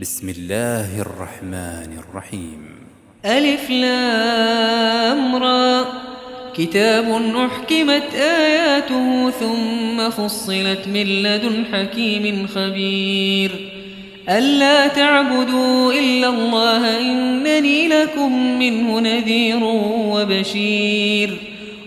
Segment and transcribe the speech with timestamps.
[0.00, 2.68] بسم الله الرحمن الرحيم
[3.24, 5.84] ألف لام را.
[6.56, 13.50] كتاب أحكمت آياته ثم فصلت من لدن حكيم خبير.
[14.28, 21.38] ألا تعبدوا إلا الله إنني لكم منه نذير وبشير.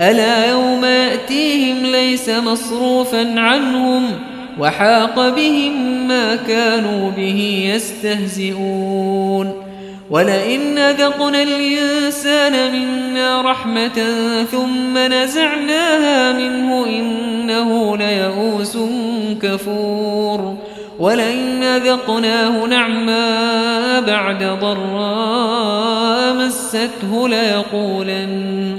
[0.00, 4.10] ألا يوم يأتيهم ليس مصروفا عنهم
[4.58, 9.62] وحاق بهم ما كانوا به يستهزئون.
[10.10, 14.14] ولئن ذقنا الإنسان منا رحمة
[14.52, 18.78] ثم نزعناها منه إنه ليئوس
[19.42, 20.56] كفور.
[20.98, 28.78] ولئن ذقناه نعما بعد ضراء مسته ليقولن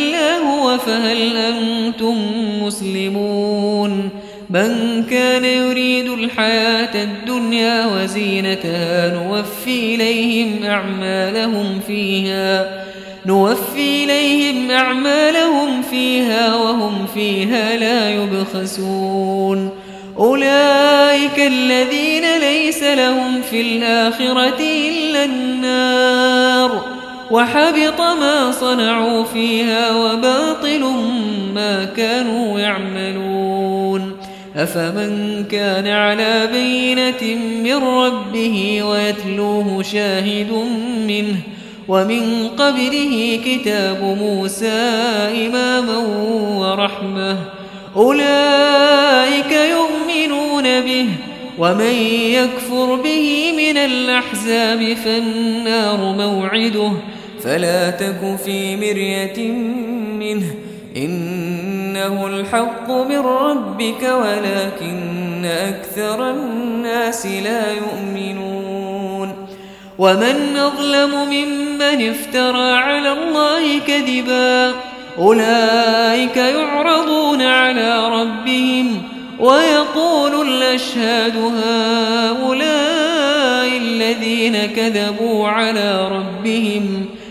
[0.91, 2.15] فهل أنتم
[2.63, 4.09] مسلمون
[4.49, 12.83] من كان يريد الحياة الدنيا وزينتها نوفي إليهم أعمالهم فيها
[13.25, 19.69] نوفي إليهم أعمالهم فيها وهم فيها لا يبخسون.
[20.17, 26.90] أولئك الذين ليس لهم في الآخرة إلا النار.
[27.31, 30.83] وحبط ما صنعوا فيها وباطل
[31.55, 34.17] ما كانوا يعملون.
[34.55, 40.51] أفمن كان على بينة من ربه ويتلوه شاهد
[41.07, 41.35] منه
[41.87, 44.81] ومن قبله كتاب موسى
[45.47, 45.97] إماما
[46.57, 47.37] ورحمة.
[47.95, 51.07] أولئك يؤمنون به
[51.59, 51.95] ومن
[52.37, 56.91] يكفر به من الأحزاب فالنار موعده.
[57.43, 59.51] فلا تك في مرية
[60.19, 60.55] منه.
[60.97, 61.41] إن
[62.01, 69.47] إنه الحق من ربك ولكن أكثر الناس لا يؤمنون.
[69.97, 74.73] ومن أظلم ممن افترى على الله كذبا
[75.17, 79.03] أولئك يعرضون على ربهم
[79.39, 82.57] ويقول الأشهاد هؤلاء
[83.77, 87.05] الذين كذبوا على ربهم.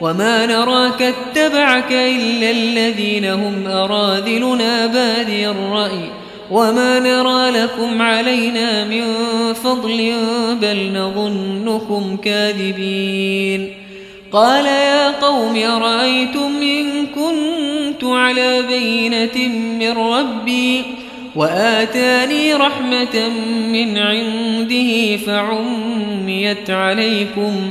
[0.00, 6.10] وما نراك اتبعك إلا الذين هم أراذلنا بادي الرأي
[6.50, 9.04] وما نرى لكم علينا من
[9.54, 10.12] فضل
[10.62, 13.70] بل نظنكم كاذبين
[14.32, 19.48] قال يا قوم أرأيتم إن كنت على بينة
[19.78, 20.82] من ربي
[21.36, 23.28] وآتاني رحمة
[23.72, 27.70] من عنده فعميت عليكم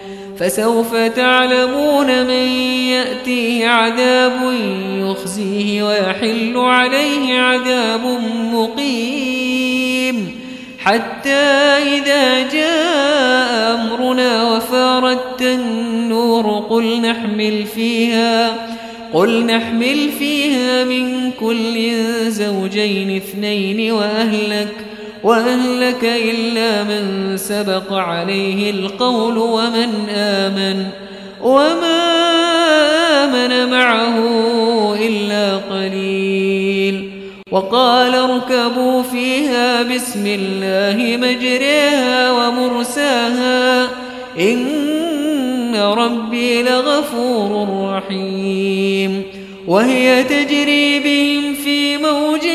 [0.41, 2.47] فسوف تعلمون من
[2.89, 4.53] يأتيه عذاب
[4.97, 8.19] يخزيه ويحل عليه عذاب
[8.53, 10.35] مقيم.
[10.79, 18.55] حتى إذا جاء أمرنا وفارت النور قل نحمل فيها
[19.13, 21.93] قل نحمل فيها من كل
[22.27, 24.90] زوجين اثنين وأهلك
[25.23, 30.85] وأهلك إلا من سبق عليه القول ومن آمن
[31.41, 32.01] وما
[33.23, 34.17] آمن معه
[34.95, 37.11] إلا قليل
[37.51, 43.89] وقال اركبوا فيها بسم الله مجريها ومرساها
[44.39, 49.23] إن ربي لغفور رحيم
[49.67, 52.47] وهي تجري بهم في موج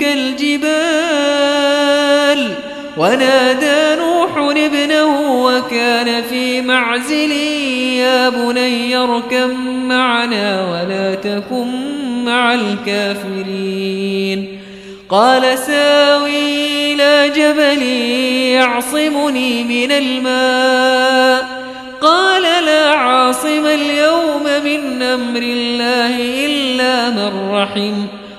[0.00, 0.87] كالجبال
[2.98, 7.30] ونادى نوح ابنه وكان في معزل
[7.96, 9.50] يا بني اركب
[9.84, 11.66] معنا ولا تكن
[12.24, 14.58] مع الكافرين.
[15.08, 17.82] قال ساوي إلى جبل
[18.52, 21.48] يعصمني من الماء.
[22.00, 28.17] قال لا عاصم اليوم من أمر الله إلا من رحم.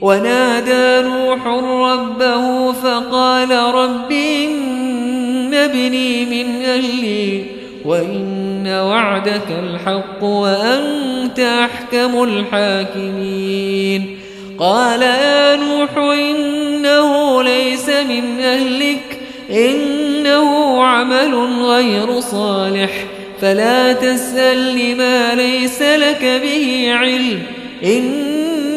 [0.00, 1.46] ونادى نوح
[1.92, 7.44] ربه فقال رب إن ابني من أهلي
[7.84, 14.18] وإن وعدك الحق وأنت أحكم الحاكمين.
[14.58, 19.18] قال يا نوح إنه ليس من أهلك
[19.50, 22.90] إنه عمل غير صالح
[23.40, 27.42] فلا تسأل لما ليس لك به علم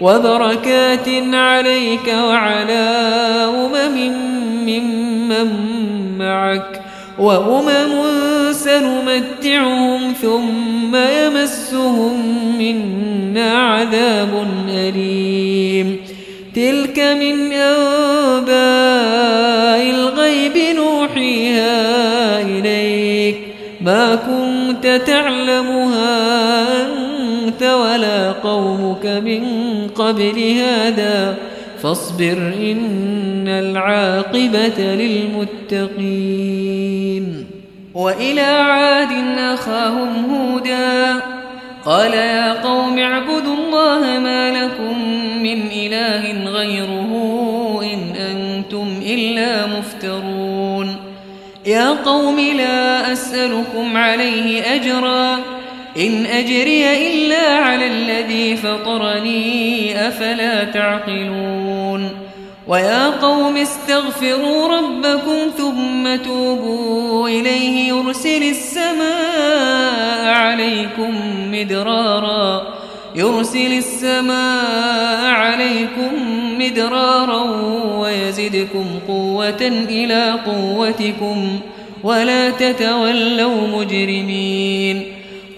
[0.00, 2.88] وبركات عليك وعلى
[3.54, 4.12] أمم
[4.66, 5.48] ممن
[6.18, 6.80] معك
[7.18, 8.02] وأمم
[8.52, 12.14] سنمتعهم ثم يمسهم
[12.58, 15.96] منا عذاب أليم.
[16.54, 18.50] تلك من أنباء
[19.90, 23.36] الغيب نوحيها إليك.
[23.80, 26.69] ما كنت تعلمها
[28.00, 29.42] ولا قومك من
[29.94, 31.36] قبل هذا
[31.82, 34.78] فاصبر إن العاقبة
[35.74, 37.46] للمتقين
[37.94, 41.22] وإلى عاد أخاهم هودا
[41.84, 44.98] قال يا قوم اعبدوا الله ما لكم
[45.42, 47.12] من إله غيره
[47.82, 50.96] إن أنتم إلا مفترون
[51.66, 55.59] يا قوم لا أسألكم عليه أجرا
[55.96, 62.08] إن أجري إلا على الذي فطرني أفلا تعقلون؟
[62.68, 71.14] ويا قوم استغفروا ربكم ثم توبوا إليه يرسل السماء عليكم
[71.52, 72.62] مدرارا.
[73.16, 76.12] يرسل السماء عليكم
[76.58, 77.42] مدرارا
[77.98, 81.60] ويزدكم قوة إلى قوتكم
[82.02, 85.19] ولا تتولوا مجرمين.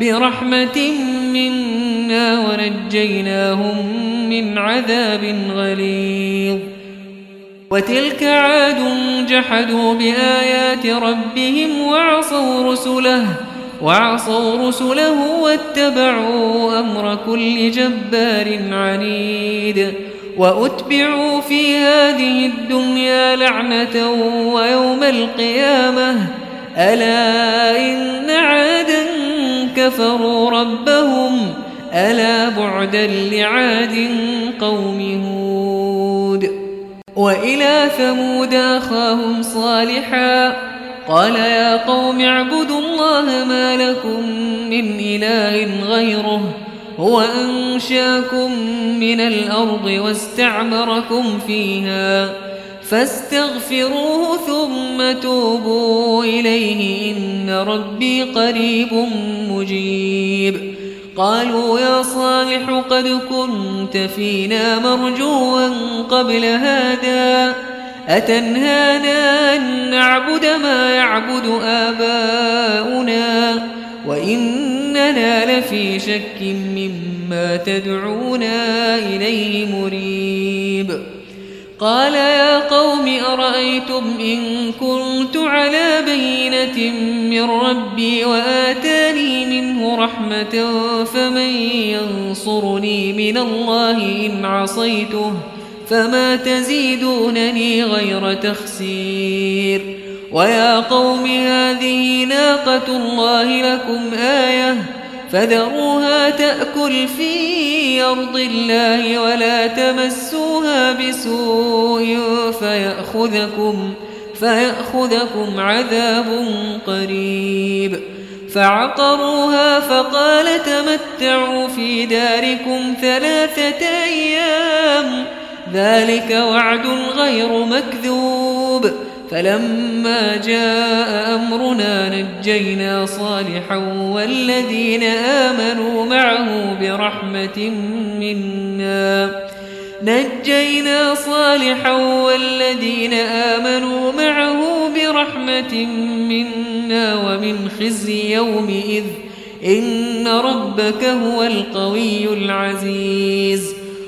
[0.00, 0.92] برحمة
[1.32, 3.86] منا ونجيناهم
[4.28, 6.58] من عذاب غليظ.
[7.70, 8.76] وتلك عاد
[9.28, 13.26] جحدوا بآيات ربهم وعصوا رسله
[13.82, 19.94] وعصوا رسله واتبعوا أمر كل جبار عنيد.
[20.36, 24.10] وأتبعوا في هذه الدنيا لعنة
[24.54, 26.16] ويوم القيامة.
[26.76, 29.03] ألا إن عادا
[29.76, 31.54] كفروا ربهم
[31.94, 34.08] ألا بعدا لعاد
[34.60, 36.50] قوم هود.
[37.16, 40.56] وإلى ثمود أخاهم صالحا
[41.08, 44.28] قال يا قوم اعبدوا الله ما لكم
[44.70, 46.54] من إله غيره
[46.98, 48.52] هو أنشأكم
[49.00, 52.32] من الأرض واستعمركم فيها
[52.90, 58.88] فاستغفروه ثم توبوا إليه إن ربي قريب
[59.50, 60.74] مجيب.
[61.16, 65.68] قالوا يا صالح قد كنت فينا مرجوا
[66.02, 67.54] قبل هذا
[68.08, 73.54] أتنهانا أن نعبد ما يعبد آباؤنا؟
[74.06, 76.42] وإننا لفي شك
[76.76, 81.13] مما تدعونا إليه مريب.
[81.84, 86.92] قال يا قوم أرأيتم إن كنت على بينة
[87.30, 90.68] من ربي وآتاني منه رحمة
[91.04, 95.32] فمن ينصرني من الله إن عصيته
[95.88, 99.98] فما تزيدونني غير تخسير
[100.32, 112.18] ويا قوم هذه ناقة الله لكم آية فذروها تأكل في أرض الله ولا تمسوها بسوء
[112.60, 113.94] فيأخذكم
[114.40, 116.26] فيأخذكم عذاب
[116.86, 118.00] قريب.
[118.54, 125.24] فعقروها فقال تمتعوا في داركم ثلاثة أيام.
[125.72, 128.90] ذلك وعد غير مكذوب.
[129.30, 133.76] فلما جاء أمرنا نجينا صالحا
[134.14, 137.70] والذين آمنوا معه برحمة
[138.20, 139.44] منا.
[140.02, 145.86] نجينا صالحا والذين آمنوا معه برحمة
[146.28, 149.04] منا ومن خزي يومئذ
[149.64, 153.83] إن ربك هو القوي العزيز.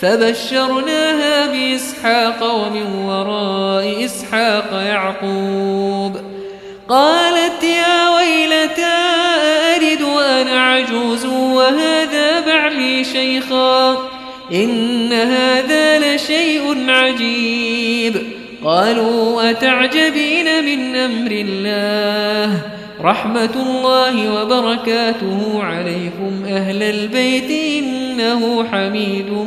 [0.00, 6.16] فبشرناها بإسحاق ومن وراء إسحاق يعقوب.
[6.88, 8.98] قالت يا ويلتى
[9.76, 13.98] أرد وأنا عجوز وهذا بعلي شيخا؟
[14.52, 18.16] إن هذا لشيء عجيب.
[18.64, 22.60] قالوا أتعجبين من أمر الله؟
[23.00, 29.46] رحمة الله وبركاته عليكم أهل البيت إنه حميد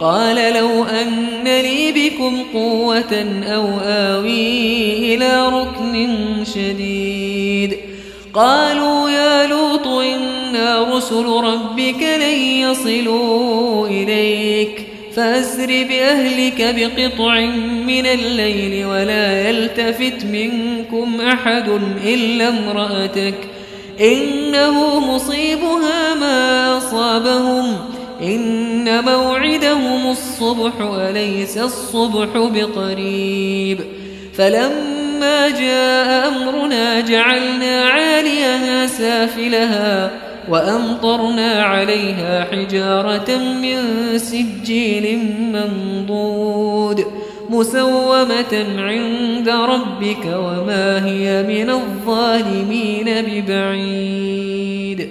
[0.00, 6.16] قال لو أن لي بكم قوة أو آوي إلى ركن
[6.54, 7.76] شديد.
[8.34, 14.86] قالوا يا لوط إنا رسل ربك لن يصلوا إليك.
[15.14, 17.40] فأسر بأهلك بقطع
[17.86, 21.68] من الليل ولا يلتفت منكم أحد
[22.04, 23.34] إلا امرأتك.
[24.00, 27.76] إنه مصيبها ما أصابهم.
[28.22, 29.00] إن
[29.74, 33.80] موعدهم الصبح أليس الصبح بقريب.
[34.34, 40.10] فلما جاء أمرنا جعلنا عاليها سافلها
[40.48, 43.78] وأمطرنا عليها حجارة من
[44.18, 45.18] سجيل
[45.52, 47.04] منضود
[47.50, 55.10] مسومة عند ربك وما هي من الظالمين ببعيد.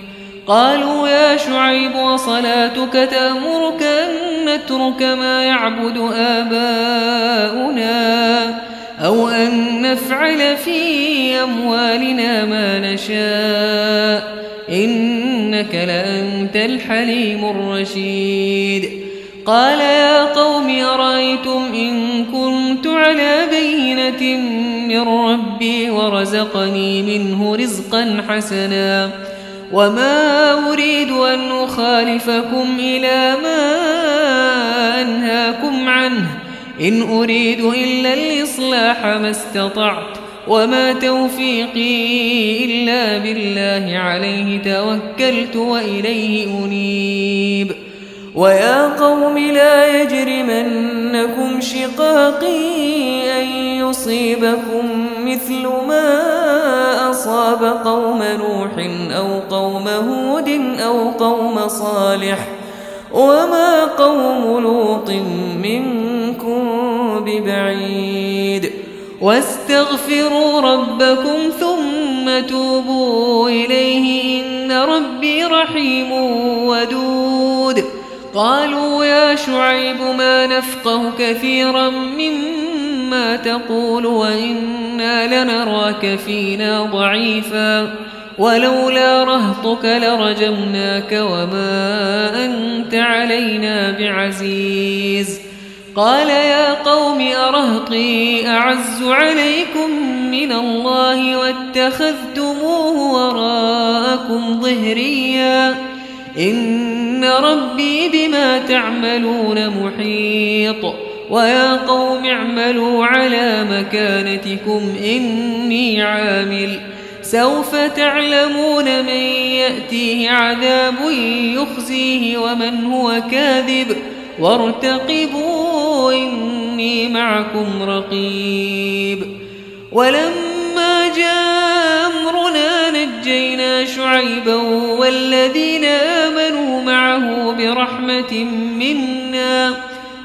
[0.51, 4.09] قالوا يا شعيب وصلاتك تأمرك أن
[4.45, 7.89] نترك ما يعبد آباؤنا
[9.05, 14.45] أو أن نفعل في أموالنا ما نشاء.
[14.69, 18.89] إنك لأنت الحليم الرشيد.
[19.45, 24.37] قال يا قوم أرأيتم إن كنت على بينة
[24.87, 29.09] من ربي ورزقني منه رزقا حسنا
[29.73, 33.81] وما أريد أن أخالفكم إلى ما
[35.01, 36.27] أنهاكم عنه
[36.81, 47.71] إن أريد إلا الإصلاح ما استطعت وما توفيقي إلا بالله عليه توكلت وإليه أنيب
[48.35, 52.61] ويا قوم لا يجرمنكم شقاقي
[53.41, 53.47] أن
[53.87, 56.50] يصيبكم مثل ما
[57.21, 58.85] أصاب قوم نوح
[59.17, 60.49] أو قوم هود
[60.85, 62.47] أو قوم صالح
[63.13, 65.11] وما قوم لوط
[65.63, 66.69] منكم
[67.25, 68.71] ببعيد
[69.21, 76.11] واستغفروا ربكم ثم توبوا إليه إن ربي رحيم
[76.67, 77.83] ودود
[78.35, 82.70] قالوا يا شعيب ما نفقه كثيرا مما
[83.35, 87.93] تقول وإنا لنراك فينا ضعيفا
[88.37, 95.39] ولولا رهطك لرجمناك وما أنت علينا بعزيز
[95.95, 99.89] قال يا قوم أرهطي أعز عليكم
[100.31, 105.75] من الله واتخذتموه وراءكم ظهريا
[106.37, 116.79] إن ربي بما تعملون محيط ويا قوم اعملوا على مكانتكم إني عامل
[117.21, 119.21] سوف تعلمون من
[119.55, 120.95] يأتيه عذاب
[121.55, 123.97] يخزيه ومن هو كاذب
[124.39, 129.25] وارتقبوا إني معكم رقيب
[129.91, 134.55] ولما جاء أمرنا نجينا شعيبا
[134.99, 138.43] والذين آمنوا معه برحمة
[138.79, 139.90] منا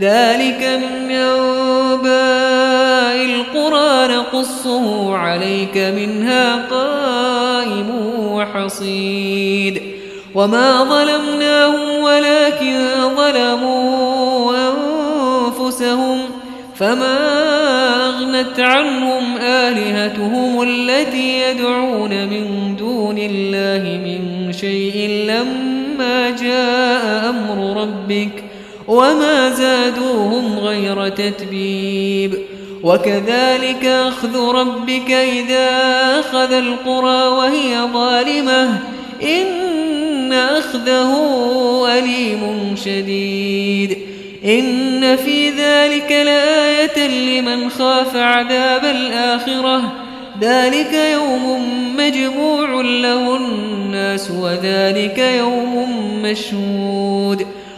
[0.00, 2.16] ذلك من أنباء
[3.24, 9.82] القرى نقصه عليك منها قائم وحصيد.
[10.36, 12.78] وما ظلمناهم ولكن
[13.16, 16.18] ظلموا أنفسهم
[16.74, 17.18] فما
[18.08, 28.45] أغنت عنهم آلهتهم التي يدعون من دون الله من شيء لما جاء أمر ربك
[28.88, 32.38] وما زادوهم غير تتبيب.
[32.82, 35.70] وكذلك أخذ ربك إذا
[36.20, 38.78] أخذ القرى وهي ظالمة.
[39.22, 41.12] إن أخذه
[41.98, 43.98] أليم شديد.
[44.44, 49.92] إن في ذلك لآية لمن خاف عذاب الآخرة.
[50.40, 51.62] ذلك يوم
[51.96, 55.88] مجموع له الناس وذلك يوم
[56.22, 57.55] مشهود.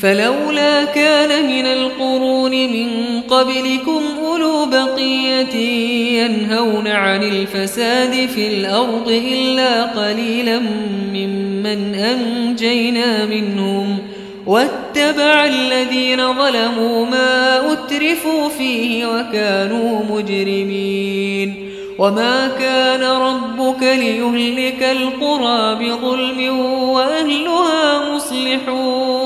[0.00, 5.54] فلولا كان من القرون من قبلكم أولو بقية
[6.22, 10.58] ينهون عن الفساد في الأرض إلا قليلا
[11.12, 13.98] ممن أنجينا منهم
[14.46, 28.14] واتبع الذين ظلموا ما أترفوا فيه وكانوا مجرمين وما كان ربك ليهلك القرى بظلم وأهلها
[28.14, 29.25] مصلحون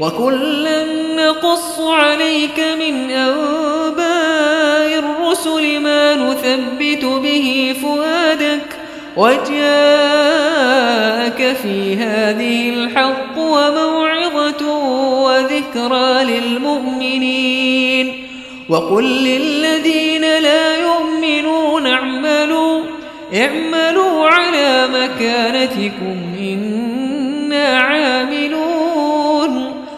[0.00, 0.84] وكلا
[1.16, 8.78] نقص عليك من أنباء الرسل ما نثبت به فؤادك
[9.16, 9.56] وجاءك
[11.62, 14.72] في هذه الحق وموعظة
[15.22, 18.24] وذكرى للمؤمنين
[18.68, 22.82] وقل للذين لا يؤمنون اعملوا
[23.34, 28.47] اعملوا على مكانتكم إنا عاملون